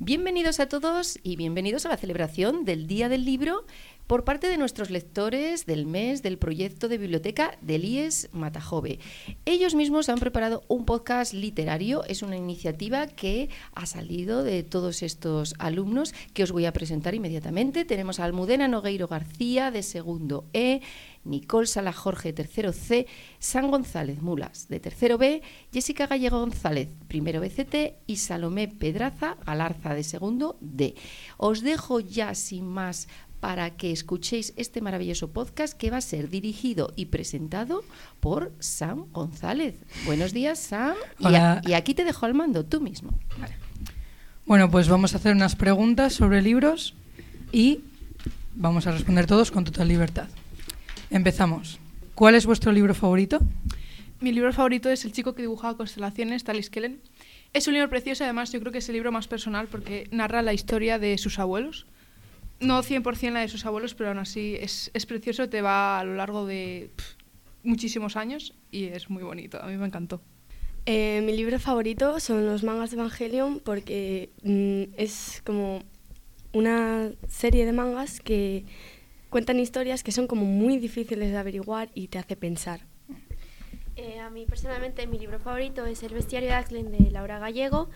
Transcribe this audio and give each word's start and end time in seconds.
Bienvenidos 0.00 0.58
a 0.58 0.68
todos 0.68 1.20
y 1.22 1.36
bienvenidos 1.36 1.86
a 1.86 1.88
la 1.88 1.96
celebración 1.96 2.64
del 2.64 2.88
Día 2.88 3.08
del 3.08 3.24
Libro 3.24 3.64
por 4.06 4.24
parte 4.24 4.48
de 4.48 4.58
nuestros 4.58 4.90
lectores 4.90 5.66
del 5.66 5.86
mes 5.86 6.22
del 6.22 6.38
proyecto 6.38 6.88
de 6.88 6.98
biblioteca 6.98 7.56
del 7.62 7.84
IES 7.84 8.28
Matajove. 8.32 8.98
Ellos 9.46 9.74
mismos 9.74 10.08
han 10.08 10.18
preparado 10.18 10.62
un 10.68 10.84
podcast 10.84 11.32
literario, 11.32 12.04
es 12.04 12.22
una 12.22 12.36
iniciativa 12.36 13.06
que 13.06 13.48
ha 13.72 13.86
salido 13.86 14.42
de 14.42 14.62
todos 14.62 15.02
estos 15.02 15.54
alumnos 15.58 16.14
que 16.34 16.42
os 16.42 16.52
voy 16.52 16.66
a 16.66 16.72
presentar 16.72 17.14
inmediatamente. 17.14 17.84
Tenemos 17.84 18.20
a 18.20 18.24
Almudena 18.24 18.68
Nogueiro 18.68 19.08
García 19.08 19.70
de 19.70 19.82
segundo 19.82 20.44
E, 20.52 20.80
Nicole 21.24 21.66
Sala 21.66 21.92
Jorge, 21.92 22.32
tercero 22.32 22.72
C, 22.72 23.06
San 23.38 23.70
González 23.70 24.20
Mulas, 24.20 24.68
de 24.68 24.80
tercero 24.80 25.18
B, 25.18 25.42
Jessica 25.72 26.06
Gallego 26.06 26.40
González, 26.40 26.88
primero 27.08 27.40
BCT, 27.40 27.94
y 28.06 28.16
Salomé 28.16 28.68
Pedraza 28.68 29.36
Galarza, 29.46 29.94
de 29.94 30.04
segundo 30.04 30.58
D. 30.60 30.94
Os 31.38 31.62
dejo 31.62 32.00
ya 32.00 32.34
sin 32.34 32.66
más 32.66 33.08
para 33.44 33.76
que 33.76 33.92
escuchéis 33.92 34.54
este 34.56 34.80
maravilloso 34.80 35.28
podcast 35.28 35.76
que 35.76 35.90
va 35.90 35.98
a 35.98 36.00
ser 36.00 36.30
dirigido 36.30 36.94
y 36.96 37.04
presentado 37.04 37.84
por 38.18 38.52
Sam 38.58 39.04
González. 39.12 39.74
Buenos 40.06 40.32
días, 40.32 40.58
Sam. 40.58 40.94
Y, 41.18 41.74
aquí 41.74 41.92
te 41.92 42.04
dejo 42.04 42.24
al 42.24 42.32
mando, 42.32 42.64
tú 42.64 42.80
mismo. 42.80 43.10
Bueno, 44.46 44.70
pues 44.70 44.88
vamos 44.88 45.12
a 45.12 45.18
hacer 45.18 45.34
unas 45.34 45.56
preguntas 45.56 46.14
sobre 46.14 46.40
libros 46.40 46.94
y 47.52 47.80
vamos 48.54 48.86
a 48.86 48.92
responder 48.92 49.26
todos 49.26 49.50
con 49.50 49.64
total 49.64 49.88
libertad. 49.88 50.28
Empezamos. 51.10 51.78
¿Cuál 52.14 52.36
es 52.36 52.46
vuestro 52.46 52.72
libro 52.72 52.94
favorito? 52.94 53.40
Mi 54.20 54.32
libro 54.32 54.54
favorito 54.54 54.88
es 54.88 55.04
El 55.04 55.12
chico 55.12 55.34
que 55.34 55.42
dibujaba 55.42 55.76
constelaciones, 55.76 56.44
Talis 56.44 56.70
Kellen. 56.70 56.98
Es 57.52 57.68
un 57.68 57.74
libro 57.74 57.90
precioso, 57.90 58.24
además 58.24 58.52
yo 58.52 58.60
creo 58.60 58.72
que 58.72 58.78
es 58.78 58.88
el 58.88 58.94
libro 58.94 59.12
más 59.12 59.28
personal 59.28 59.66
porque 59.66 60.08
narra 60.12 60.40
la 60.40 60.54
historia 60.54 60.98
de 60.98 61.18
sus 61.18 61.38
abuelos 61.38 61.84
no 62.64 62.82
100% 62.82 63.32
la 63.32 63.40
de 63.40 63.48
sus 63.48 63.64
abuelos, 63.66 63.94
pero 63.94 64.10
aún 64.10 64.18
así 64.18 64.56
es, 64.60 64.90
es 64.94 65.06
precioso, 65.06 65.48
te 65.48 65.62
va 65.62 66.00
a 66.00 66.04
lo 66.04 66.14
largo 66.14 66.46
de 66.46 66.90
muchísimos 67.62 68.16
años 68.16 68.54
y 68.70 68.84
es 68.84 69.10
muy 69.10 69.22
bonito, 69.22 69.62
a 69.62 69.66
mí 69.66 69.76
me 69.76 69.86
encantó. 69.86 70.20
Eh, 70.86 71.22
mi 71.24 71.34
libro 71.34 71.58
favorito 71.58 72.20
son 72.20 72.44
los 72.44 72.62
mangas 72.62 72.90
de 72.90 72.98
Evangelion 72.98 73.60
porque 73.60 74.30
mm, 74.42 74.94
es 74.98 75.42
como 75.44 75.82
una 76.52 77.10
serie 77.26 77.64
de 77.64 77.72
mangas 77.72 78.20
que 78.20 78.64
cuentan 79.30 79.58
historias 79.58 80.02
que 80.02 80.12
son 80.12 80.26
como 80.26 80.44
muy 80.44 80.78
difíciles 80.78 81.30
de 81.30 81.36
averiguar 81.38 81.90
y 81.94 82.08
te 82.08 82.18
hace 82.18 82.36
pensar. 82.36 82.80
Eh, 83.96 84.18
a 84.18 84.28
mí 84.28 84.44
personalmente 84.44 85.06
mi 85.06 85.18
libro 85.18 85.38
favorito 85.38 85.86
es 85.86 86.02
El 86.02 86.12
bestiario 86.12 86.50
de 86.50 86.54
Acklen 86.54 86.92
de 86.92 87.10
Laura 87.10 87.38
Gallego 87.38 87.88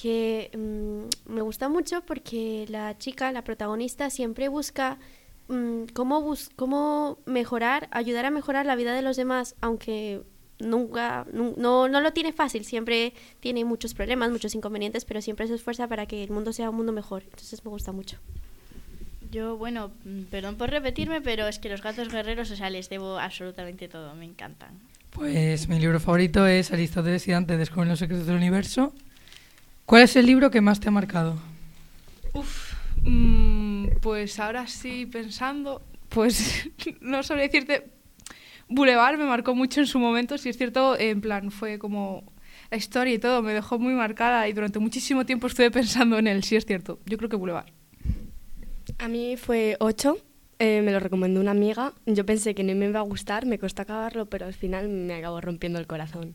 que 0.00 0.50
mm, 0.56 1.32
me 1.32 1.42
gusta 1.42 1.68
mucho 1.68 2.02
porque 2.02 2.66
la 2.68 2.96
chica, 2.98 3.32
la 3.32 3.42
protagonista, 3.42 4.10
siempre 4.10 4.48
busca 4.48 4.96
mm, 5.48 5.86
cómo, 5.92 6.22
bus 6.22 6.50
cómo 6.54 7.18
mejorar, 7.26 7.88
ayudar 7.90 8.24
a 8.24 8.30
mejorar 8.30 8.64
la 8.64 8.76
vida 8.76 8.94
de 8.94 9.02
los 9.02 9.16
demás, 9.16 9.56
aunque 9.60 10.22
nunca, 10.60 11.26
no, 11.32 11.88
no 11.88 12.00
lo 12.00 12.12
tiene 12.12 12.32
fácil, 12.32 12.64
siempre 12.64 13.12
tiene 13.40 13.64
muchos 13.64 13.94
problemas, 13.94 14.30
muchos 14.30 14.54
inconvenientes, 14.54 15.04
pero 15.04 15.20
siempre 15.20 15.48
se 15.48 15.54
esfuerza 15.54 15.88
para 15.88 16.06
que 16.06 16.22
el 16.22 16.30
mundo 16.30 16.52
sea 16.52 16.70
un 16.70 16.76
mundo 16.76 16.92
mejor. 16.92 17.24
Entonces 17.24 17.64
me 17.64 17.70
gusta 17.70 17.90
mucho. 17.90 18.18
Yo, 19.32 19.56
bueno, 19.56 19.90
mm, 20.04 20.22
perdón 20.30 20.54
por 20.54 20.70
repetirme, 20.70 21.20
pero 21.20 21.48
es 21.48 21.58
que 21.58 21.68
los 21.68 21.82
gatos 21.82 22.08
guerreros, 22.08 22.52
o 22.52 22.56
sea, 22.56 22.70
les 22.70 22.88
debo 22.88 23.18
absolutamente 23.18 23.88
todo, 23.88 24.14
me 24.14 24.26
encantan. 24.26 24.78
Pues 25.10 25.68
mi 25.68 25.80
libro 25.80 25.98
favorito 25.98 26.46
es 26.46 26.70
Aristóteles 26.72 27.26
y 27.26 27.32
Dante 27.32 27.56
descubren 27.56 27.88
los 27.88 27.98
secretos 27.98 28.26
del 28.26 28.36
universo 28.36 28.92
¿Cuál 29.88 30.02
es 30.02 30.16
el 30.16 30.26
libro 30.26 30.50
que 30.50 30.60
más 30.60 30.80
te 30.80 30.88
ha 30.88 30.90
marcado? 30.90 31.38
Uf, 32.34 32.74
mm, 33.04 33.86
pues 34.02 34.38
ahora 34.38 34.66
sí 34.66 35.06
pensando, 35.06 35.80
pues 36.10 36.68
no 37.00 37.22
sabría 37.22 37.46
decirte. 37.46 37.88
Boulevard 38.68 39.16
me 39.16 39.24
marcó 39.24 39.54
mucho 39.54 39.80
en 39.80 39.86
su 39.86 39.98
momento, 39.98 40.36
si 40.36 40.50
es 40.50 40.58
cierto, 40.58 40.98
en 41.00 41.22
plan, 41.22 41.50
fue 41.50 41.78
como 41.78 42.30
la 42.70 42.76
historia 42.76 43.14
y 43.14 43.18
todo, 43.18 43.40
me 43.40 43.54
dejó 43.54 43.78
muy 43.78 43.94
marcada 43.94 44.46
y 44.46 44.52
durante 44.52 44.78
muchísimo 44.78 45.24
tiempo 45.24 45.46
estuve 45.46 45.70
pensando 45.70 46.18
en 46.18 46.26
él, 46.26 46.44
si 46.44 46.56
es 46.56 46.66
cierto. 46.66 47.00
Yo 47.06 47.16
creo 47.16 47.30
que 47.30 47.36
Boulevard. 47.36 47.70
A 48.98 49.08
mí 49.08 49.38
fue 49.38 49.78
8, 49.80 50.18
eh, 50.58 50.82
me 50.82 50.92
lo 50.92 51.00
recomendó 51.00 51.40
una 51.40 51.52
amiga. 51.52 51.94
Yo 52.04 52.26
pensé 52.26 52.54
que 52.54 52.62
no 52.62 52.74
me 52.74 52.90
iba 52.90 52.98
a 52.98 53.04
gustar, 53.04 53.46
me 53.46 53.58
costó 53.58 53.80
acabarlo, 53.80 54.26
pero 54.26 54.44
al 54.44 54.52
final 54.52 54.90
me 54.90 55.14
acabó 55.14 55.40
rompiendo 55.40 55.78
el 55.78 55.86
corazón. 55.86 56.34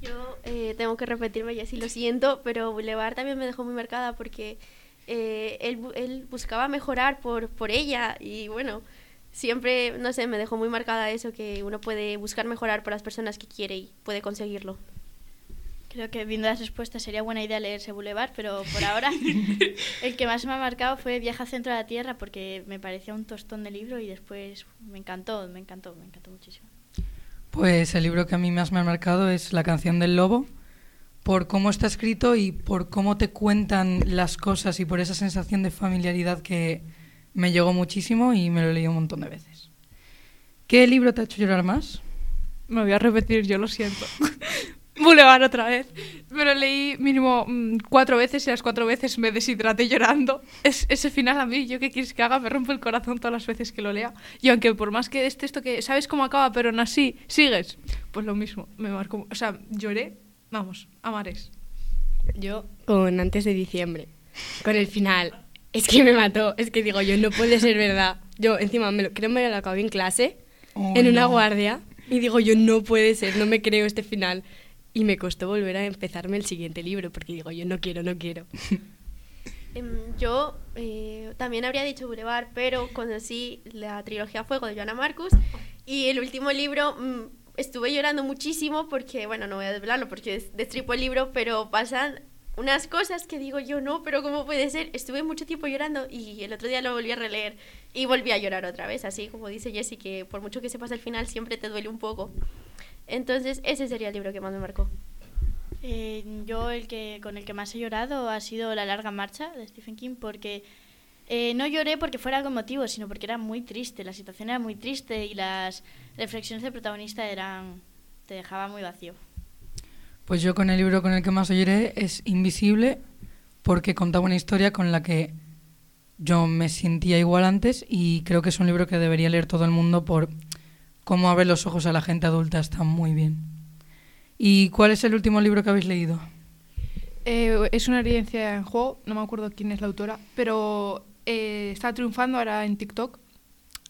Yo 0.00 0.38
eh, 0.44 0.74
tengo 0.78 0.96
que 0.96 1.06
repetirme 1.06 1.54
y 1.54 1.60
así 1.60 1.76
lo 1.76 1.88
siento, 1.88 2.40
pero 2.44 2.72
Boulevard 2.72 3.14
también 3.14 3.38
me 3.38 3.46
dejó 3.46 3.64
muy 3.64 3.74
marcada 3.74 4.14
porque 4.14 4.58
eh, 5.06 5.58
él, 5.60 5.80
él, 5.94 6.26
buscaba 6.30 6.68
mejorar 6.68 7.20
por, 7.20 7.48
por 7.48 7.70
ella 7.70 8.16
y 8.20 8.48
bueno, 8.48 8.82
siempre, 9.32 9.98
no 9.98 10.12
sé, 10.12 10.26
me 10.26 10.38
dejó 10.38 10.56
muy 10.56 10.68
marcada 10.68 11.10
eso, 11.10 11.32
que 11.32 11.62
uno 11.62 11.80
puede 11.80 12.16
buscar 12.16 12.46
mejorar 12.46 12.82
por 12.82 12.92
las 12.92 13.02
personas 13.02 13.38
que 13.38 13.46
quiere 13.46 13.76
y 13.76 13.92
puede 14.04 14.22
conseguirlo. 14.22 14.78
Creo 15.88 16.10
que 16.10 16.24
viendo 16.26 16.46
las 16.46 16.60
respuestas 16.60 17.02
sería 17.02 17.22
buena 17.22 17.42
idea 17.42 17.58
leerse 17.58 17.92
Boulevard, 17.92 18.30
pero 18.36 18.62
por 18.72 18.84
ahora 18.84 19.10
el 20.02 20.16
que 20.16 20.26
más 20.26 20.44
me 20.44 20.52
ha 20.52 20.58
marcado 20.58 20.96
fue 20.96 21.18
Viaja 21.18 21.44
al 21.44 21.48
centro 21.48 21.72
de 21.72 21.78
la 21.78 21.86
Tierra 21.86 22.18
porque 22.18 22.62
me 22.66 22.78
parecía 22.78 23.14
un 23.14 23.24
tostón 23.24 23.64
de 23.64 23.70
libro 23.70 23.98
y 23.98 24.06
después 24.06 24.66
me 24.80 24.98
encantó, 24.98 25.48
me 25.48 25.58
encantó, 25.58 25.94
me 25.96 26.04
encantó 26.04 26.30
muchísimo. 26.30 26.68
Pues 27.50 27.94
el 27.94 28.02
libro 28.02 28.26
que 28.26 28.34
a 28.34 28.38
mí 28.38 28.50
más 28.50 28.72
me 28.72 28.80
ha 28.80 28.84
marcado 28.84 29.30
es 29.30 29.52
La 29.52 29.62
canción 29.62 29.98
del 29.98 30.16
lobo, 30.16 30.46
por 31.22 31.46
cómo 31.46 31.70
está 31.70 31.86
escrito 31.86 32.36
y 32.36 32.52
por 32.52 32.88
cómo 32.90 33.16
te 33.16 33.30
cuentan 33.30 34.02
las 34.06 34.36
cosas 34.36 34.80
y 34.80 34.84
por 34.84 35.00
esa 35.00 35.14
sensación 35.14 35.62
de 35.62 35.70
familiaridad 35.70 36.42
que 36.42 36.82
me 37.34 37.52
llegó 37.52 37.72
muchísimo 37.72 38.34
y 38.34 38.50
me 38.50 38.62
lo 38.62 38.70
he 38.70 38.74
leído 38.74 38.90
un 38.90 38.96
montón 38.96 39.20
de 39.20 39.28
veces. 39.28 39.70
¿Qué 40.66 40.86
libro 40.86 41.14
te 41.14 41.22
ha 41.22 41.24
hecho 41.24 41.40
llorar 41.40 41.62
más? 41.62 42.02
Me 42.68 42.82
voy 42.82 42.92
a 42.92 42.98
repetir, 42.98 43.46
yo 43.46 43.58
lo 43.58 43.68
siento. 43.68 44.04
Boulevard 45.00 45.42
otra 45.42 45.66
vez. 45.66 45.86
Me 46.30 46.44
lo 46.44 46.54
leí 46.54 46.96
mínimo 46.98 47.44
mm, 47.46 47.78
cuatro 47.88 48.16
veces 48.16 48.46
y 48.46 48.50
las 48.50 48.62
cuatro 48.62 48.86
veces 48.86 49.18
me 49.18 49.32
deshidraté 49.32 49.88
llorando. 49.88 50.42
Es, 50.62 50.86
ese 50.88 51.10
final 51.10 51.40
a 51.40 51.46
mí, 51.46 51.66
yo 51.66 51.78
qué 51.78 51.90
quieres 51.90 52.14
que 52.14 52.22
haga, 52.22 52.38
me 52.38 52.48
rompe 52.48 52.72
el 52.72 52.80
corazón 52.80 53.18
todas 53.18 53.32
las 53.32 53.46
veces 53.46 53.72
que 53.72 53.82
lo 53.82 53.92
lea. 53.92 54.12
Y 54.40 54.48
aunque 54.48 54.74
por 54.74 54.90
más 54.90 55.08
que 55.08 55.26
este 55.26 55.46
esto 55.46 55.62
que 55.62 55.82
sabes 55.82 56.08
cómo 56.08 56.24
acaba, 56.24 56.52
pero 56.52 56.68
aún 56.70 56.80
así 56.80 57.16
sigues, 57.26 57.78
pues 58.12 58.26
lo 58.26 58.34
mismo, 58.34 58.68
me 58.76 58.90
marcó. 58.90 59.26
O 59.30 59.34
sea, 59.34 59.58
lloré, 59.70 60.18
vamos, 60.50 60.88
a 61.02 61.10
mares. 61.10 61.50
Yo 62.34 62.66
con 62.84 63.20
antes 63.20 63.44
de 63.44 63.54
diciembre, 63.54 64.08
con 64.64 64.76
el 64.76 64.86
final. 64.86 65.44
Es 65.72 65.86
que 65.86 66.02
me 66.02 66.12
mató, 66.12 66.54
es 66.56 66.70
que 66.70 66.82
digo 66.82 67.00
yo, 67.02 67.16
no 67.18 67.30
puede 67.30 67.60
ser 67.60 67.76
verdad. 67.76 68.20
Yo 68.38 68.58
encima 68.58 68.90
me 68.90 69.02
lo, 69.02 69.12
creo 69.12 69.28
que 69.28 69.34
me 69.34 69.48
lo 69.48 69.56
acabé 69.56 69.80
en 69.80 69.88
clase, 69.88 70.38
oh, 70.74 70.94
en 70.96 71.08
una 71.08 71.26
guardia, 71.26 71.80
y 72.08 72.20
digo 72.20 72.40
yo, 72.40 72.54
no 72.56 72.82
puede 72.82 73.14
ser, 73.14 73.36
no 73.36 73.46
me 73.46 73.60
creo 73.60 73.86
este 73.86 74.02
final. 74.02 74.44
Y 74.98 75.04
me 75.04 75.16
costó 75.16 75.46
volver 75.46 75.76
a 75.76 75.84
empezarme 75.84 76.38
el 76.38 76.44
siguiente 76.44 76.82
libro 76.82 77.12
porque 77.12 77.32
digo, 77.32 77.52
yo 77.52 77.64
no 77.64 77.78
quiero, 77.78 78.02
no 78.02 78.18
quiero. 78.18 78.46
Em, 79.74 80.16
yo 80.18 80.58
eh, 80.74 81.34
también 81.36 81.64
habría 81.64 81.84
dicho 81.84 82.08
Boulevard, 82.08 82.48
pero 82.52 82.88
conocí 82.92 83.62
la 83.70 84.02
trilogía 84.02 84.42
Fuego 84.42 84.66
de 84.66 84.74
Joana 84.74 84.94
Marcus 84.94 85.30
y 85.84 86.06
el 86.06 86.18
último 86.18 86.50
libro 86.50 86.96
mm, 86.96 87.28
estuve 87.58 87.94
llorando 87.94 88.24
muchísimo 88.24 88.88
porque, 88.88 89.26
bueno, 89.26 89.46
no 89.46 89.56
voy 89.56 89.66
a 89.66 89.72
desvelarlo 89.72 90.08
porque 90.08 90.50
destripo 90.54 90.94
el 90.94 91.00
libro, 91.00 91.30
pero 91.32 91.70
pasan 91.70 92.22
unas 92.56 92.88
cosas 92.88 93.26
que 93.26 93.38
digo 93.38 93.60
yo 93.60 93.80
no, 93.80 94.02
pero 94.02 94.22
¿cómo 94.22 94.46
puede 94.46 94.68
ser? 94.70 94.90
Estuve 94.94 95.22
mucho 95.22 95.46
tiempo 95.46 95.68
llorando 95.68 96.08
y 96.10 96.42
el 96.42 96.52
otro 96.54 96.66
día 96.66 96.82
lo 96.82 96.94
volví 96.94 97.12
a 97.12 97.16
releer 97.16 97.56
y 97.92 98.06
volví 98.06 98.32
a 98.32 98.38
llorar 98.38 98.64
otra 98.64 98.88
vez, 98.88 99.04
así 99.04 99.28
como 99.28 99.46
dice 99.46 99.70
Jessie, 99.70 99.98
que 99.98 100.24
por 100.24 100.40
mucho 100.40 100.60
que 100.60 100.70
sepas 100.70 100.90
el 100.90 100.98
final 100.98 101.28
siempre 101.28 101.56
te 101.56 101.68
duele 101.68 101.88
un 101.88 102.00
poco. 102.00 102.32
Entonces, 103.08 103.60
ese 103.64 103.88
sería 103.88 104.08
el 104.08 104.14
libro 104.14 104.32
que 104.32 104.40
más 104.40 104.52
me 104.52 104.58
marcó. 104.58 104.88
Eh, 105.82 106.42
yo 106.46 106.70
el 106.70 106.86
que 106.86 107.20
con 107.22 107.36
el 107.36 107.44
que 107.44 107.54
más 107.54 107.74
he 107.74 107.78
llorado 107.78 108.28
ha 108.28 108.40
sido 108.40 108.74
La 108.74 108.84
larga 108.84 109.10
marcha 109.12 109.52
de 109.52 109.66
Stephen 109.66 109.94
King 109.94 110.16
porque 110.20 110.64
eh, 111.28 111.54
no 111.54 111.66
lloré 111.66 111.96
porque 111.98 112.18
fuera 112.18 112.38
algo 112.38 112.48
emotivo, 112.48 112.88
sino 112.88 113.06
porque 113.06 113.26
era 113.26 113.38
muy 113.38 113.60
triste, 113.60 114.02
la 114.02 114.12
situación 114.12 114.48
era 114.48 114.58
muy 114.58 114.74
triste 114.74 115.26
y 115.26 115.34
las 115.34 115.84
reflexiones 116.16 116.62
del 116.62 116.72
protagonista 116.72 117.28
eran 117.28 117.80
te 118.26 118.34
dejaba 118.34 118.68
muy 118.68 118.82
vacío. 118.82 119.14
Pues 120.24 120.42
yo 120.42 120.54
con 120.54 120.68
el 120.68 120.76
libro 120.76 121.00
con 121.00 121.12
el 121.12 121.22
que 121.22 121.30
más 121.30 121.48
lloré 121.48 121.94
es 121.96 122.22
Invisible 122.24 122.98
porque 123.62 123.94
contaba 123.94 124.24
una 124.24 124.36
historia 124.36 124.72
con 124.72 124.92
la 124.92 125.02
que 125.02 125.32
yo 126.18 126.46
me 126.46 126.68
sentía 126.68 127.18
igual 127.18 127.44
antes 127.44 127.86
y 127.88 128.22
creo 128.22 128.42
que 128.42 128.48
es 128.48 128.58
un 128.58 128.66
libro 128.66 128.86
que 128.86 128.98
debería 128.98 129.30
leer 129.30 129.46
todo 129.46 129.64
el 129.64 129.70
mundo 129.70 130.04
por 130.04 130.28
cómo 131.08 131.30
abre 131.30 131.46
los 131.46 131.66
ojos 131.66 131.86
a 131.86 131.92
la 131.94 132.02
gente 132.02 132.26
adulta 132.26 132.58
está 132.58 132.84
muy 132.84 133.14
bien. 133.14 133.38
¿Y 134.36 134.68
cuál 134.68 134.90
es 134.90 135.04
el 135.04 135.14
último 135.14 135.40
libro 135.40 135.62
que 135.62 135.70
habéis 135.70 135.86
leído? 135.86 136.20
Eh, 137.24 137.66
es 137.72 137.88
una 137.88 138.00
evidencia 138.00 138.56
en 138.56 138.62
juego, 138.62 139.00
no 139.06 139.14
me 139.14 139.22
acuerdo 139.22 139.50
quién 139.50 139.72
es 139.72 139.80
la 139.80 139.86
autora, 139.86 140.18
pero 140.36 141.06
eh, 141.24 141.70
está 141.72 141.94
triunfando 141.94 142.36
ahora 142.36 142.66
en 142.66 142.76
TikTok. 142.76 143.18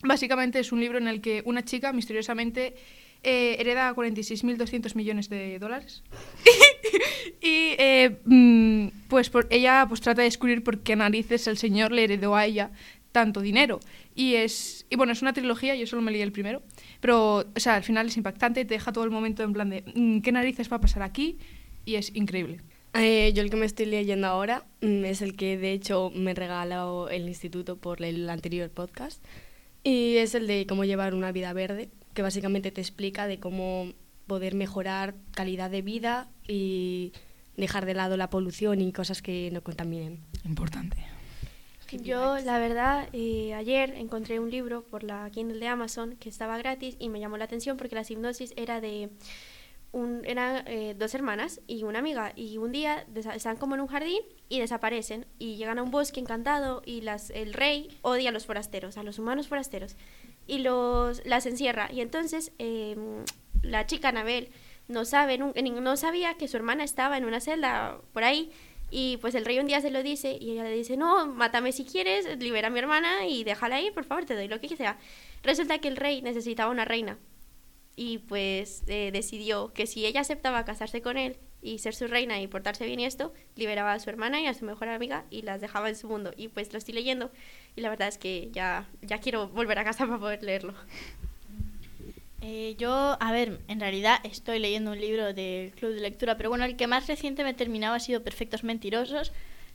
Básicamente 0.05 0.61
es 0.61 0.71
un 0.71 0.79
libro 0.79 0.97
en 0.97 1.09
el 1.09 1.21
que 1.21 1.43
una 1.45 1.65
chica 1.65 1.93
misteriosamente 1.93 2.77
eh, 3.25 3.57
hereda 3.59 3.93
46.200 3.97 4.95
millones 4.95 5.29
de 5.29 5.59
dólares. 5.59 6.05
y 7.43 7.75
eh, 7.79 8.17
mm, 8.27 9.09
pues 9.09 9.29
por, 9.29 9.49
ella 9.51 9.87
pues 9.89 10.01
trata 10.01 10.23
de 10.23 10.27
descubrir 10.27 10.63
por 10.63 10.81
qué 10.85 10.95
narices 10.95 11.49
el 11.49 11.59
señor 11.59 11.91
le 11.91 12.05
heredó 12.05 12.37
a 12.37 12.47
ella 12.47 12.71
tanto 13.13 13.41
dinero. 13.41 13.81
Y 14.15 14.35
es 14.35 14.87
y 14.91 14.97
bueno, 14.97 15.13
es 15.13 15.23
una 15.23 15.33
trilogía, 15.33 15.75
yo 15.75 15.87
solo 15.87 16.03
me 16.03 16.11
leí 16.11 16.23
el 16.23 16.33
primero, 16.33 16.63
pero 17.01 17.39
o 17.55 17.61
sea, 17.61 17.77
al 17.77 17.85
final 17.85 18.07
es 18.07 18.17
impactante, 18.17 18.65
te 18.65 18.75
deja 18.75 18.93
todo 18.93 19.05
el 19.05 19.11
momento 19.11 19.43
en 19.43 19.53
plan 19.53 19.71
de 19.71 19.85
mm, 19.95 20.21
qué 20.21 20.33
narices 20.33 20.71
va 20.71 20.77
a 20.77 20.81
pasar 20.81 21.03
aquí 21.03 21.39
y 21.85 21.97
es 21.97 22.15
increíble. 22.15 22.61
Eh, 22.95 23.33
yo 23.35 23.43
el 23.43 23.51
que 23.51 23.57
me 23.57 23.67
estoy 23.67 23.87
leyendo 23.87 24.27
ahora 24.27 24.65
mm, 24.81 25.05
es 25.05 25.23
el 25.23 25.37
que 25.37 25.59
de 25.59 25.73
hecho 25.73 26.11
me 26.15 26.35
regaló 26.35 27.09
el 27.09 27.29
instituto 27.29 27.77
por 27.77 28.03
el 28.03 28.29
anterior 28.31 28.71
podcast 28.71 29.23
y 29.85 30.17
es 30.17 30.35
el 30.35 30.47
de 30.47 30.67
cómo 30.67 30.85
llevar 30.85 31.15
una 31.15 31.33
vida 31.33 31.53
verde, 31.53 31.91
que 32.15 32.23
básicamente 32.23 32.71
te 32.71 32.81
explica 32.81 33.27
de 33.27 33.39
cómo 33.39 33.93
poder 34.27 34.55
mejorar 34.55 35.15
calidad 35.33 35.71
de 35.71 35.83
vida 35.83 36.29
y 36.47 37.13
dejar 37.57 37.87
de 37.87 37.95
lado 37.95 38.17
la 38.17 38.31
polución 38.31 38.81
y 38.81 38.93
cosas 38.93 39.23
que 39.23 39.51
no 39.53 39.63
contaminen. 39.63 40.21
Importante. 40.45 41.18
Yo, 41.97 42.39
la 42.39 42.59
verdad, 42.59 43.09
eh, 43.13 43.55
ayer 43.55 43.95
encontré 43.97 44.41
un 44.41 44.51
libro 44.51 44.83
por 44.83 45.05
la 45.05 45.29
Kindle 45.31 45.59
de 45.59 45.69
Amazon 45.69 46.17
que 46.17 46.29
estaba 46.29 46.59
gratis 46.59 46.97
y 46.99 47.09
me 47.09 47.19
llamó 47.19 47.39
la 47.39 47.45
atención 47.45 47.77
porque 47.77 47.95
la 47.95 48.05
hipnosis 48.07 48.53
era 48.57 48.81
de 48.81 49.11
un, 49.93 50.23
eran 50.27 50.65
eh, 50.67 50.95
dos 50.99 51.15
hermanas 51.15 51.63
y 51.67 51.85
una 51.85 52.01
amiga. 52.01 52.33
Y 52.37 52.59
un 52.59 52.73
día 52.73 53.07
están 53.35 53.57
como 53.57 53.75
en 53.75 53.81
un 53.81 53.87
jardín 53.87 54.21
y 54.51 54.61
desaparecen 54.61 55.27
y 55.39 55.57
llegan 55.57 55.79
a 55.79 55.83
un 55.83 55.91
bosque 55.91 56.21
encantado 56.21 56.83
y 56.85 57.01
las, 57.01 57.31
el 57.31 57.55
rey 57.55 57.89
odia 58.03 58.29
a 58.29 58.33
los 58.33 58.45
forasteros, 58.45 58.99
a 58.99 59.03
los 59.03 59.19
humanos 59.19 59.49
forasteros 59.49 59.97
y 60.47 60.59
los, 60.59 61.25
las 61.25 61.47
encierra. 61.47 61.89
Y 61.91 62.03
entonces 62.03 62.53
eh, 62.59 62.97
la 63.63 63.87
chica 63.87 64.11
Anabel 64.11 64.51
no, 64.89 65.07
sabe, 65.07 65.39
no 65.39 65.97
sabía 65.97 66.35
que 66.35 66.49
su 66.49 66.57
hermana 66.59 66.85
estaba 66.85 67.17
en 67.17 67.25
una 67.25 67.41
celda 67.41 67.99
por 68.13 68.25
ahí 68.25 68.51
y 68.91 69.19
pues 69.19 69.35
el 69.35 69.45
rey 69.45 69.59
un 69.59 69.67
día 69.67 69.81
se 69.81 69.91
lo 69.91 70.03
dice 70.03 70.39
y 70.41 70.53
ella 70.53 70.65
le 70.65 70.73
dice, 70.75 70.97
no, 70.97 71.27
mátame 71.27 71.73
si 71.73 71.85
quieres, 71.85 72.39
libera 72.39 72.69
a 72.69 72.71
mi 72.71 72.79
hermana 72.79 73.27
y 73.27 73.45
déjala 73.45 73.77
ahí, 73.77 73.91
por 73.91 74.05
favor, 74.05 74.25
te 74.25 74.35
doy 74.35 74.49
lo 74.49 74.61
que 74.61 74.77
sea. 74.77 74.99
Resulta 75.43 75.79
que 75.79 75.89
el 75.89 75.97
rey 75.97 76.23
necesitaba 76.23 76.71
una 76.71 76.85
reina 76.85 77.19
y 77.97 78.19
pues 78.19 78.85
eh, 78.87 79.11
decidió 79.13 79.73
que 79.73 79.87
si 79.87 80.07
ella 80.07 80.21
aceptaba 80.21 80.65
casarse 80.65 81.03
con 81.03 81.19
él 81.19 81.37
y 81.61 81.79
ser 81.79 81.95
su 81.95 82.07
reina 82.07 82.41
y 82.41 82.47
portarse 82.47 82.87
bien 82.87 83.01
y 83.01 83.05
esto, 83.05 83.33
liberaba 83.57 83.93
a 83.93 83.99
su 83.99 84.09
hermana 84.09 84.41
y 84.41 84.47
a 84.47 84.55
su 84.55 84.65
mejor 84.65 84.89
amiga 84.89 85.25
y 85.31 85.43
las 85.43 85.61
dejaba 85.61 85.89
en 85.89 85.97
su 85.97 86.09
mundo. 86.09 86.33
Y 86.37 86.49
pues 86.49 86.73
lo 86.73 86.79
estoy 86.79 86.95
leyendo 86.95 87.33
y 87.75 87.81
la 87.81 87.91
verdad 87.91 88.09
es 88.09 88.17
que 88.17 88.51
ya, 88.53 88.89
ya 89.03 89.19
quiero 89.19 89.49
volver 89.49 89.79
a 89.81 89.85
casa 89.85 90.07
para 90.07 90.19
poder 90.19 90.43
leerlo. 90.43 90.75
Eh, 92.41 92.77
yo, 92.79 93.17
a 93.21 93.33
ver, 93.33 93.61
en 93.67 93.81
realidad 93.81 94.21
estoy 94.23 94.59
leyendo 94.61 94.93
un 94.93 95.01
libro 95.01 95.35
del 95.35 95.73
club 95.73 95.93
de 95.93 96.01
lectura, 96.01 96.37
pero 96.37 96.51
bueno, 96.51 96.65
el 96.65 96.77
que 96.77 96.87
más 96.87 97.07
reciente 97.07 97.43
me 97.43 97.51
he 97.51 97.55
terminado 97.55 97.95
ha 97.95 98.01
sido 98.01 98.23
Perfectos 98.23 98.63
Mentirosos, 98.63 99.33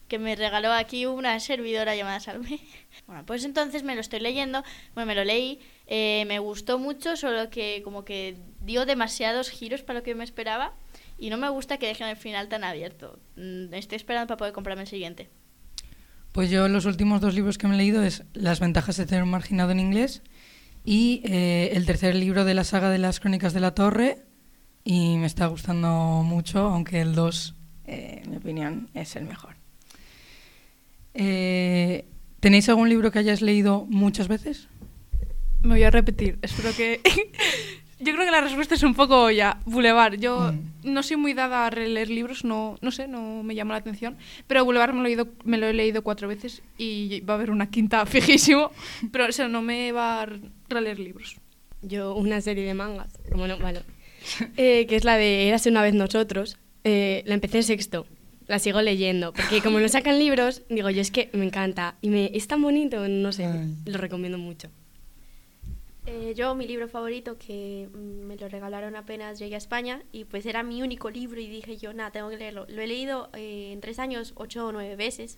que 0.08 0.18
me 0.18 0.36
regaló 0.36 0.72
aquí 0.72 1.06
una 1.06 1.40
servidora 1.40 1.96
llamada 1.96 2.20
Salme. 2.20 2.60
Bueno, 3.08 3.26
pues 3.26 3.44
entonces 3.44 3.84
me 3.84 3.96
lo 3.96 4.02
estoy 4.02 4.20
leyendo, 4.20 4.64
bueno, 4.94 5.08
me 5.08 5.16
lo 5.16 5.26
leí, 5.26 5.60
eh, 5.88 6.24
me 6.28 6.40
gustó 6.40 6.80
mucho, 6.80 7.18
solo 7.18 7.50
que 7.50 7.82
como 7.84 8.06
que 8.06 8.38
dio 8.62 8.86
demasiados 8.86 9.50
giros 9.50 9.82
para 9.82 10.00
lo 10.00 10.04
que 10.04 10.16
me 10.16 10.24
esperaba 10.24 10.74
y 11.18 11.30
no 11.30 11.38
me 11.38 11.50
gusta 11.50 11.78
que 11.78 11.88
dejen 11.88 12.08
el 12.08 12.16
final 12.16 12.48
tan 12.48 12.64
abierto. 12.64 13.20
Mm, 13.36 13.74
Estoy 13.74 13.98
esperando 13.98 14.28
para 14.28 14.38
poder 14.38 14.54
comprarme 14.54 14.84
el 14.84 14.88
siguiente. 14.88 15.30
Pues 16.32 16.50
yo 16.50 16.68
los 16.68 16.86
últimos 16.86 17.20
dos 17.20 17.36
libros 17.36 17.58
que 17.58 17.68
me 17.68 17.76
he 17.76 17.78
leído 17.78 18.04
es 18.04 18.24
Las 18.34 18.60
ventajas 18.60 18.98
de 18.98 19.08
ser 19.08 19.22
un 19.22 19.30
marginado 19.30 19.72
en 19.72 19.80
inglés 19.80 20.22
y 20.84 21.22
eh, 21.26 21.72
el 21.74 21.86
tercer 21.86 22.16
libro 22.16 22.46
de 22.46 22.54
la 22.54 22.64
saga 22.64 22.90
de 22.90 22.98
las 22.98 23.20
crónicas 23.20 23.54
de 23.54 23.60
la 23.60 23.74
torre 23.74 24.18
y 24.84 25.18
me 25.18 25.26
está 25.26 25.48
gustando 25.48 26.24
mucho, 26.26 26.60
aunque 26.60 27.02
el 27.02 27.16
2, 27.16 27.56
eh, 27.86 28.22
en 28.24 28.32
mi 28.32 28.38
opinión, 28.38 28.90
es 28.94 29.16
el 29.16 29.26
mejor. 29.26 29.56
Eh, 31.14 32.06
¿Tenéis 32.40 32.68
algún 32.68 32.90
libro 32.90 33.12
que 33.12 33.20
hayáis 33.20 33.42
leído 33.42 33.86
muchas 33.90 34.28
veces? 34.28 34.68
Me 35.62 35.70
voy 35.70 35.84
a 35.84 35.92
repetir, 35.92 36.40
espero 36.42 36.76
que... 36.76 37.02
Yo 38.00 38.14
creo 38.14 38.26
que 38.26 38.32
la 38.32 38.42
respuesta 38.42 38.76
es 38.76 38.84
un 38.84 38.94
poco 38.96 39.30
ya 39.32 39.60
Boulevard. 39.66 40.16
Yo 40.16 40.52
Mm. 40.52 40.94
no 40.94 41.04
soy 41.04 41.18
muy 41.18 41.34
dada 41.34 41.68
a 41.68 41.70
releer 41.70 42.10
libros, 42.10 42.44
no, 42.44 42.78
no 42.82 42.92
sé, 42.92 43.08
no 43.08 43.44
me 43.44 43.56
llama 43.56 43.74
la 43.76 43.80
atención. 43.80 44.18
Pero 44.48 44.66
Boulevard 44.66 44.94
me 44.94 45.00
lo, 45.02 45.06
he 45.06 45.10
leído, 45.10 45.28
me 45.46 45.58
lo 45.58 45.68
he 45.68 45.74
leído 45.74 46.02
cuatro 46.04 46.28
veces 46.28 46.62
y 46.78 47.22
va 47.22 47.34
a 47.36 47.38
haber 47.38 47.52
una 47.52 47.70
quinta 47.70 48.06
fijísimo. 48.06 48.72
Pero 49.12 49.26
eso 49.28 49.48
no 49.48 49.62
me 49.62 49.92
va 49.92 50.24
a 50.24 50.28
releer 50.70 51.00
libros. 51.00 51.38
Yo 51.82 52.16
una 52.16 52.42
serie 52.42 52.64
de 52.66 52.74
mangas, 52.74 53.18
como 53.32 53.48
no, 53.48 53.58
bueno, 53.60 53.82
eh, 54.58 54.86
que 54.88 54.96
es 54.96 55.04
la 55.04 55.18
de 55.18 55.48
Érase 55.50 55.70
una 55.70 55.82
vez 55.82 55.94
nosotros, 55.94 56.58
eh, 56.86 57.24
la 57.26 57.34
empecé 57.34 57.58
en 57.58 57.64
sexto, 57.64 58.06
la 58.48 58.58
sigo 58.60 58.82
leyendo, 58.82 59.34
porque 59.34 59.62
como 59.62 59.80
no 59.82 59.88
sacan 59.90 60.18
libros, 60.18 60.64
digo 60.70 60.90
yo 60.90 61.02
es 61.02 61.12
que 61.12 61.30
me 61.34 61.46
encanta 61.46 61.96
y 62.02 62.10
me, 62.10 62.32
es 62.34 62.48
tan 62.48 62.62
bonito, 62.62 63.06
no 63.10 63.32
sé, 63.34 63.46
Ay. 63.46 63.76
lo 63.86 63.98
recomiendo 63.98 64.38
mucho. 64.38 64.70
Eh, 66.06 66.34
yo, 66.36 66.54
mi 66.54 66.68
libro 66.68 66.90
favorito, 66.90 67.38
que 67.38 67.88
me 67.94 68.36
lo 68.36 68.50
regalaron 68.50 68.96
apenas 68.98 69.40
llegué 69.40 69.56
a 69.56 69.58
España, 69.58 70.04
y 70.12 70.26
pues 70.26 70.46
era 70.46 70.62
mi 70.62 70.82
único 70.82 71.10
libro, 71.10 71.40
y 71.40 71.48
dije 71.48 71.78
yo, 71.78 71.94
nada, 71.94 72.12
tengo 72.12 72.30
que 72.30 72.38
leerlo. 72.38 72.66
Lo 72.68 72.82
he 72.82 72.88
leído 72.88 73.30
eh, 73.34 73.72
en 73.72 73.80
tres 73.80 74.00
años, 74.00 74.34
ocho 74.36 74.68
o 74.68 74.72
nueve 74.74 74.98
veces, 74.98 75.38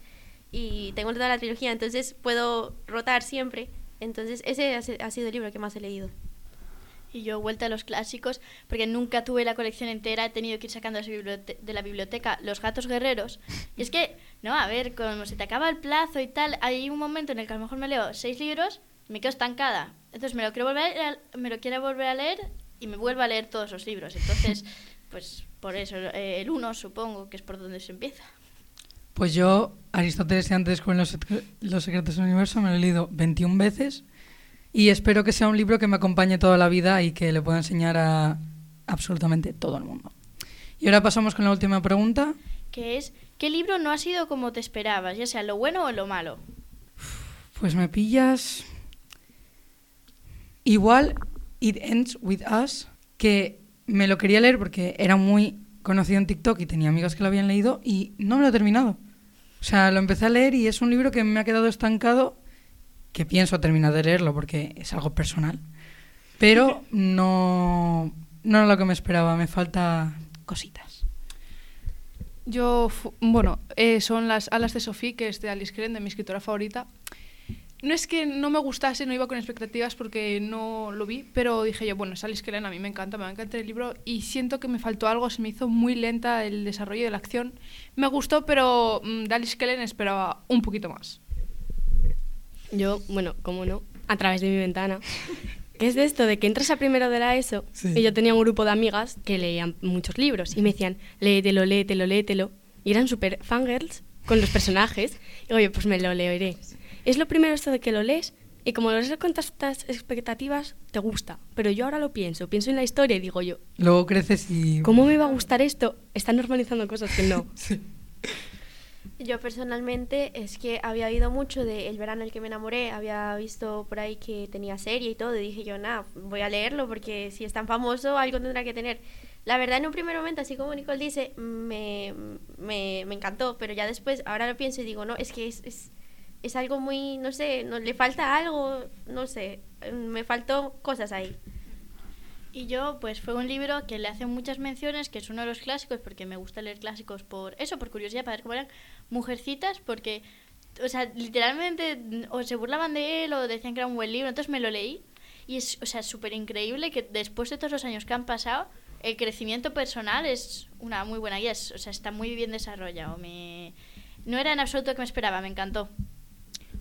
y 0.51 0.91
tengo 0.93 1.13
toda 1.13 1.29
la 1.29 1.37
trilogía, 1.37 1.71
entonces 1.71 2.15
puedo 2.19 2.75
rotar 2.87 3.21
siempre. 3.21 3.69
Entonces, 3.99 4.41
ese 4.45 4.75
ha 4.75 4.81
si- 4.81 4.97
ha 4.99 5.11
sido 5.11 5.27
el 5.27 5.33
libro 5.33 5.51
que 5.51 5.59
más 5.59 5.75
he 5.75 5.81
leído. 5.81 6.09
Y 7.13 7.23
yo 7.23 7.39
vuelta 7.39 7.67
a 7.67 7.69
los 7.69 7.83
clásicos, 7.83 8.41
porque 8.67 8.87
nunca 8.87 9.23
tuve 9.23 9.45
la 9.45 9.55
colección 9.55 9.87
entera, 9.89 10.25
he 10.25 10.29
tenido 10.31 10.59
que 10.59 10.67
ir 10.67 10.71
sacando 10.71 10.99
de 10.99 11.73
la 11.73 11.81
biblioteca 11.81 12.39
Los 12.41 12.59
Gatos 12.59 12.87
Guerreros. 12.87 13.39
Y 13.77 13.83
es 13.83 13.91
que, 13.91 14.17
no, 14.41 14.53
a 14.53 14.67
ver, 14.67 14.95
como 14.95 15.25
se 15.25 15.35
te 15.35 15.43
acaba 15.43 15.69
el 15.69 15.77
plazo 15.77 16.19
y 16.19 16.27
tal, 16.27 16.57
hay 16.61 16.89
un 16.89 16.99
momento 16.99 17.31
en 17.31 17.39
el 17.39 17.47
que 17.47 17.53
a 17.53 17.57
lo 17.57 17.63
mejor 17.63 17.77
me 17.77 17.87
leo 17.87 18.13
seis 18.13 18.39
libros 18.39 18.81
me 19.07 19.21
quedo 19.21 19.29
estancada. 19.29 19.93
Entonces 20.11 20.35
me 20.35 20.43
lo 20.43 20.53
quiero 20.53 20.67
volver 20.67 20.97
a, 20.97 21.37
me 21.37 21.49
lo 21.49 21.59
quiero 21.59 21.81
volver 21.81 22.07
a 22.07 22.15
leer 22.15 22.39
y 22.79 22.87
me 22.87 22.97
vuelvo 22.97 23.21
a 23.21 23.27
leer 23.27 23.49
todos 23.49 23.71
los 23.71 23.85
libros. 23.85 24.15
Entonces, 24.15 24.65
pues 25.09 25.43
por 25.59 25.75
eso, 25.75 25.95
eh, 25.95 26.41
el 26.41 26.49
uno 26.49 26.73
supongo 26.73 27.29
que 27.29 27.37
es 27.37 27.43
por 27.43 27.57
donde 27.57 27.79
se 27.79 27.91
empieza. 27.91 28.23
Pues 29.13 29.33
yo, 29.33 29.77
Aristóteles 29.93 30.51
y 30.51 30.53
antes 30.53 30.81
con 30.81 30.97
los, 30.97 31.17
los 31.61 31.83
secretos 31.83 32.17
del 32.17 32.25
universo, 32.25 32.61
me 32.61 32.69
lo 32.69 32.75
he 32.75 32.79
leído 32.79 33.07
21 33.11 33.57
veces 33.57 34.03
y 34.73 34.89
espero 34.89 35.23
que 35.23 35.31
sea 35.31 35.47
un 35.47 35.55
libro 35.55 35.79
que 35.79 35.87
me 35.87 35.95
acompañe 35.95 36.37
toda 36.37 36.57
la 36.57 36.67
vida 36.67 37.01
y 37.01 37.13
que 37.13 37.31
le 37.31 37.41
pueda 37.41 37.59
enseñar 37.59 37.95
a 37.95 38.37
absolutamente 38.87 39.53
todo 39.53 39.77
el 39.77 39.85
mundo. 39.85 40.11
Y 40.79 40.87
ahora 40.87 41.01
pasamos 41.01 41.33
con 41.33 41.45
la 41.45 41.51
última 41.51 41.81
pregunta. 41.81 42.33
Que 42.71 42.97
es, 42.97 43.13
¿qué 43.37 43.49
libro 43.49 43.77
no 43.77 43.91
ha 43.91 43.97
sido 43.97 44.27
como 44.27 44.51
te 44.51 44.59
esperabas? 44.59 45.17
Ya 45.17 45.27
sea 45.27 45.43
lo 45.43 45.55
bueno 45.55 45.85
o 45.85 45.91
lo 45.93 46.07
malo. 46.07 46.37
Pues 47.59 47.73
me 47.73 47.87
pillas. 47.87 48.65
Igual 50.65 51.15
It 51.61 51.77
Ends 51.79 52.17
With 52.21 52.41
Us, 52.51 52.89
que 53.17 53.61
me 53.85 54.07
lo 54.07 54.17
quería 54.17 54.41
leer 54.41 54.57
porque 54.57 54.95
era 54.99 55.15
muy 55.15 55.59
conocido 55.83 56.17
en 56.17 56.27
TikTok 56.27 56.59
y 56.59 56.65
tenía 56.65 56.89
amigas 56.89 57.15
que 57.15 57.23
lo 57.23 57.27
habían 57.27 57.47
leído 57.47 57.79
y 57.83 58.13
no 58.17 58.35
me 58.35 58.41
lo 58.41 58.49
he 58.49 58.51
terminado. 58.51 58.97
O 59.61 59.63
sea, 59.63 59.91
lo 59.91 59.99
empecé 59.99 60.25
a 60.25 60.29
leer 60.29 60.53
y 60.53 60.67
es 60.67 60.81
un 60.81 60.89
libro 60.89 61.11
que 61.11 61.23
me 61.23 61.39
ha 61.39 61.43
quedado 61.43 61.67
estancado, 61.67 62.37
que 63.13 63.25
pienso 63.25 63.59
terminar 63.59 63.93
de 63.93 64.03
leerlo 64.03 64.33
porque 64.33 64.73
es 64.75 64.91
algo 64.93 65.15
personal. 65.15 65.59
Pero 66.39 66.83
no, 66.91 68.11
no 68.43 68.57
era 68.57 68.67
lo 68.67 68.77
que 68.77 68.85
me 68.85 68.93
esperaba, 68.93 69.37
me 69.37 69.47
falta 69.47 70.15
cositas. 70.45 71.05
Yo, 72.45 72.91
bueno, 73.21 73.59
eh, 73.75 74.01
son 74.01 74.27
las 74.27 74.49
Alas 74.51 74.73
de 74.73 74.79
Sophie, 74.79 75.15
que 75.15 75.29
es 75.29 75.41
de 75.41 75.49
Alice 75.49 75.73
Kren, 75.73 75.93
de 75.93 75.99
mi 75.99 76.07
escritora 76.09 76.39
favorita. 76.39 76.87
No 77.85 77.93
es 77.93 78.07
que 78.07 78.25
no 78.25 78.49
me 78.49 78.57
gustase, 78.57 79.05
no 79.05 79.13
iba 79.13 79.27
con 79.27 79.37
expectativas 79.37 79.93
porque 79.95 80.39
no 80.41 80.91
lo 80.91 81.05
vi, 81.05 81.23
pero 81.33 81.61
dije 81.61 81.85
yo, 81.85 81.95
bueno, 81.95 82.13
es 82.13 82.23
Alice 82.23 82.41
Kren, 82.43 82.65
a 82.65 82.71
mí 82.71 82.79
me 82.79 82.87
encanta, 82.87 83.15
me 83.17 83.23
va 83.25 83.29
a 83.29 83.31
encantar 83.31 83.59
el 83.61 83.67
libro 83.67 83.93
y 84.05 84.23
siento 84.23 84.59
que 84.59 84.67
me 84.67 84.79
faltó 84.79 85.07
algo, 85.07 85.29
se 85.29 85.41
me 85.43 85.49
hizo 85.49 85.67
muy 85.67 85.93
lenta 85.93 86.45
el 86.45 86.65
desarrollo 86.65 87.03
de 87.03 87.11
la 87.11 87.17
acción. 87.17 87.59
Me 87.95 88.07
gustó, 88.07 88.43
pero 88.45 89.01
mm, 89.03 89.25
de 89.25 89.35
Alice 89.35 89.55
Kren 89.55 89.79
esperaba 89.81 90.43
un 90.47 90.63
poquito 90.63 90.89
más. 90.89 91.21
Yo, 92.71 92.99
bueno, 93.07 93.35
como 93.43 93.65
no, 93.65 93.83
a 94.07 94.17
través 94.17 94.41
de 94.41 94.49
mi 94.49 94.57
ventana. 94.57 94.99
Que 95.77 95.87
es 95.87 95.95
de 95.95 96.05
esto, 96.05 96.25
de 96.25 96.39
que 96.39 96.47
entras 96.47 96.71
a 96.71 96.77
primero 96.77 97.09
de 97.09 97.19
la 97.19 97.35
ESO 97.35 97.65
Sí. 97.73 97.89
y 97.97 98.01
yo 98.01 98.13
tenía 98.13 98.33
un 98.33 98.39
grupo 98.39 98.63
de 98.63 98.71
amigas 98.71 99.17
que 99.25 99.37
leían 99.37 99.75
muchos 99.81 100.17
libros 100.17 100.55
y 100.55 100.61
me 100.61 100.71
decían, 100.71 100.97
léetelo, 101.19 101.65
léetelo, 101.65 102.05
léetelo. 102.05 102.51
Y 102.85 102.91
eran 102.91 103.09
súper 103.09 103.39
fangirls 103.43 104.01
con 104.25 104.39
los 104.39 104.49
personajes. 104.51 105.19
Y 105.49 105.53
oye, 105.53 105.69
pues 105.69 105.85
me 105.85 105.99
lo 105.99 106.13
leeré. 106.13 106.55
Es 107.05 107.17
lo 107.17 107.27
primero 107.27 107.53
esto 107.53 107.71
de 107.71 107.79
que 107.79 107.91
lo 107.91 108.03
lees 108.03 108.33
y 108.63 108.73
como 108.73 108.89
lo 108.89 108.99
lees 108.99 109.15
con 109.17 109.33
tantas 109.33 109.87
expectativas, 109.87 110.75
te 110.91 110.97
gusta. 110.97 111.39
Pero 111.53 111.69
yo 111.69 111.85
ahora 111.85 111.99
lo 111.99 112.13
pienso, 112.13 112.49
pienso 112.49 112.71
en 112.71 112.75
la 112.75 112.83
historia 112.83 113.15
y 113.15 113.19
digo 113.19 113.43
yo, 113.43 113.59
Luego 113.77 114.07
creces 114.07 114.49
y... 114.49 114.81
¿cómo 114.81 115.05
me 115.05 115.17
va 115.17 115.25
a 115.25 115.31
gustar 115.31 115.61
esto? 115.61 115.95
Están 116.15 116.37
normalizando 116.37 116.87
cosas 116.87 117.15
que 117.15 117.23
no. 117.23 117.45
Sí. 117.55 117.79
Yo 119.19 119.39
personalmente 119.39 120.31
es 120.33 120.57
que 120.57 120.79
había 120.83 121.07
oído 121.07 121.31
mucho 121.31 121.63
de 121.63 121.87
El 121.87 121.97
verano 121.97 122.21
en 122.21 122.27
el 122.27 122.31
que 122.33 122.41
me 122.41 122.47
enamoré, 122.47 122.91
había 122.91 123.35
visto 123.37 123.85
por 123.87 123.99
ahí 123.99 124.17
que 124.17 124.49
tenía 124.51 124.77
serie 124.77 125.11
y 125.11 125.15
todo, 125.15 125.35
y 125.35 125.39
dije 125.39 125.63
yo, 125.63 125.77
nada, 125.77 126.05
voy 126.15 126.41
a 126.41 126.49
leerlo 126.49 126.87
porque 126.87 127.31
si 127.31 127.45
es 127.45 127.53
tan 127.53 127.67
famoso 127.67 128.17
algo 128.17 128.41
tendrá 128.41 128.63
que 128.63 128.73
tener. 128.73 128.99
La 129.45 129.57
verdad 129.57 129.77
en 129.77 129.85
un 129.85 129.91
primer 129.91 130.17
momento, 130.17 130.41
así 130.41 130.57
como 130.57 130.73
Nicole 130.73 130.97
dice, 130.97 131.33
me, 131.37 132.13
me, 132.57 133.03
me 133.05 133.15
encantó, 133.15 133.57
pero 133.57 133.73
ya 133.73 133.85
después, 133.85 134.23
ahora 134.25 134.49
lo 134.49 134.57
pienso 134.57 134.81
y 134.81 134.85
digo, 134.85 135.05
no, 135.05 135.15
es 135.15 135.31
que 135.31 135.47
es, 135.47 135.61
es, 135.63 135.91
es 136.45 136.55
algo 136.55 136.79
muy, 136.79 137.17
no 137.17 137.31
sé, 137.31 137.63
no, 137.63 137.79
le 137.79 137.93
falta 137.93 138.37
algo, 138.37 138.85
no 139.07 139.25
sé, 139.25 139.61
me 139.91 140.23
faltó 140.23 140.77
cosas 140.81 141.11
ahí. 141.11 141.35
Y 142.51 142.67
yo, 142.67 142.99
pues 143.01 143.19
fue 143.19 143.33
un 143.33 143.47
libro 143.47 143.85
que 143.87 143.99
le 143.99 144.07
hace 144.07 144.25
muchas 144.27 144.59
menciones, 144.59 145.09
que 145.09 145.17
es 145.17 145.29
uno 145.29 145.41
de 145.41 145.47
los 145.47 145.59
clásicos, 145.59 145.99
porque 145.99 146.25
me 146.25 146.37
gusta 146.37 146.61
leer 146.61 146.79
clásicos 146.79 147.23
por 147.23 147.55
eso, 147.59 147.77
por 147.79 147.89
curiosidad, 147.89 148.23
para 148.23 148.37
ver 148.37 148.43
cómo 148.43 148.53
eran 148.53 148.67
Mujercitas, 149.09 149.79
porque, 149.79 150.23
o 150.83 150.87
sea, 150.87 151.05
literalmente 151.15 152.27
o 152.29 152.43
se 152.43 152.55
burlaban 152.55 152.93
de 152.93 153.25
él 153.25 153.33
o 153.33 153.47
decían 153.47 153.73
que 153.73 153.81
era 153.81 153.87
un 153.87 153.95
buen 153.95 154.11
libro, 154.11 154.29
entonces 154.29 154.49
me 154.49 154.59
lo 154.59 154.69
leí. 154.69 155.03
Y 155.47 155.57
es, 155.57 155.79
o 155.81 155.85
sea, 155.85 156.03
súper 156.03 156.33
increíble 156.33 156.91
que 156.91 157.01
después 157.01 157.49
de 157.49 157.57
todos 157.57 157.71
los 157.71 157.85
años 157.85 158.05
que 158.05 158.13
han 158.13 158.25
pasado, 158.25 158.67
el 159.01 159.17
crecimiento 159.17 159.73
personal 159.73 160.25
es 160.25 160.69
una 160.79 161.03
muy 161.05 161.19
buena 161.19 161.39
guía, 161.39 161.51
o 161.51 161.77
sea, 161.77 161.91
está 161.91 162.11
muy 162.11 162.35
bien 162.35 162.51
desarrollado. 162.51 163.17
Me... 163.17 163.73
No 164.25 164.37
era 164.37 164.53
en 164.53 164.59
absoluto 164.59 164.91
lo 164.91 164.95
que 164.95 165.01
me 165.01 165.05
esperaba, 165.05 165.41
me 165.41 165.47
encantó. 165.47 165.89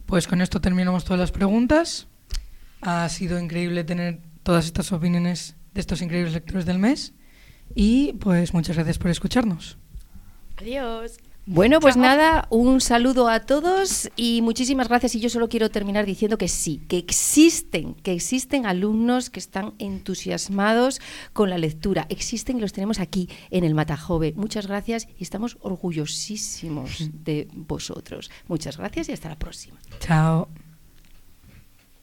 Pues 0.07 0.27
con 0.27 0.41
esto 0.41 0.61
terminamos 0.61 1.05
todas 1.05 1.21
las 1.21 1.33
preguntas. 1.33 2.07
Ha 2.83 3.09
sido 3.09 3.39
increíble 3.39 3.85
tener 3.85 4.21
todas 4.43 4.67
estas 4.67 4.93
opiniones 4.93 5.57
de 5.73 5.81
estos 5.81 6.03
increíbles 6.03 6.35
lectores 6.35 6.67
del 6.67 6.79
mes. 6.79 7.15
Y 7.75 8.13
pues 8.15 8.55
muchas 8.55 8.77
gracias 8.77 8.99
por 8.99 9.11
escucharnos. 9.11 9.79
Adiós. 10.57 11.19
Bueno, 11.47 11.81
pues 11.81 11.97
nada, 11.97 12.47
un 12.49 12.81
saludo 12.81 13.29
a 13.29 13.41
todos 13.41 14.11
y 14.17 14.41
muchísimas 14.43 14.89
gracias. 14.89 15.15
Y 15.15 15.21
yo 15.21 15.29
solo 15.29 15.49
quiero 15.49 15.71
terminar 15.71 16.07
diciendo 16.07 16.39
que 16.39 16.49
sí, 16.49 16.83
que 16.89 16.97
existen, 16.97 17.95
que 17.95 18.13
existen 18.13 18.65
alumnos 18.65 19.29
que 19.29 19.41
están 19.41 19.75
entusiasmados 19.79 21.01
con 21.35 21.51
la 21.51 21.59
lectura. 21.59 22.07
Existen 22.09 22.57
y 22.57 22.61
los 22.61 22.73
tenemos 22.73 22.99
aquí 22.99 23.29
en 23.51 23.65
el 23.65 23.75
Matajove. 23.75 24.33
Muchas 24.37 24.67
gracias 24.67 25.07
y 25.19 25.23
estamos 25.23 25.59
orgullosísimos 25.61 27.11
de 27.13 27.49
vosotros. 27.53 28.31
Muchas 28.49 28.79
gracias 28.79 29.11
y 29.11 29.13
hasta 29.13 29.29
la 29.29 29.39
próxima. 29.39 29.79
Chao. 30.01 30.49